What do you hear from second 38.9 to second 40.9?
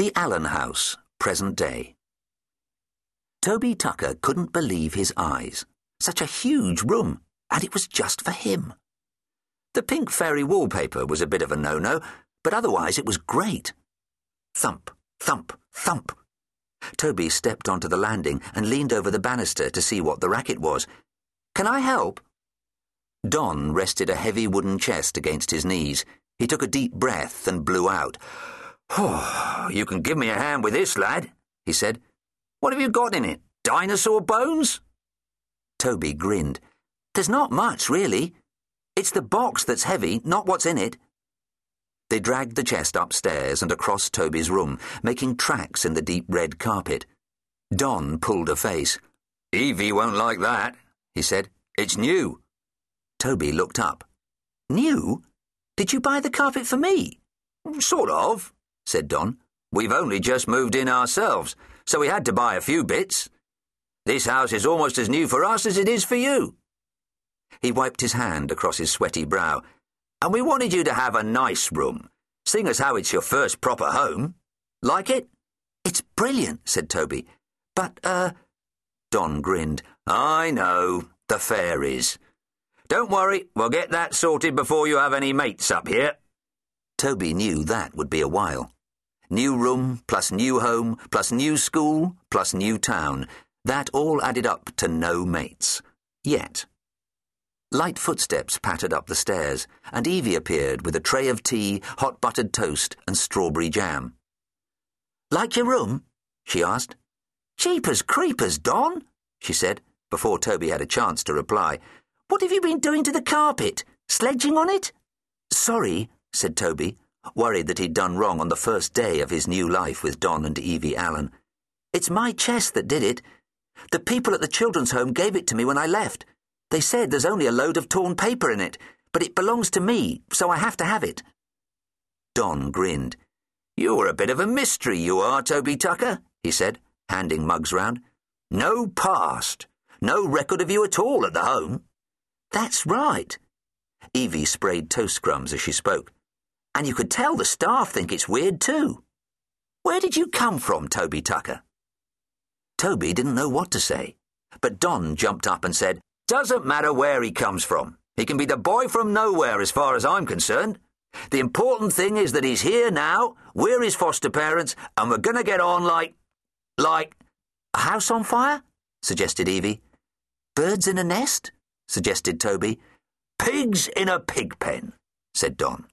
It's the box that's heavy, not what's in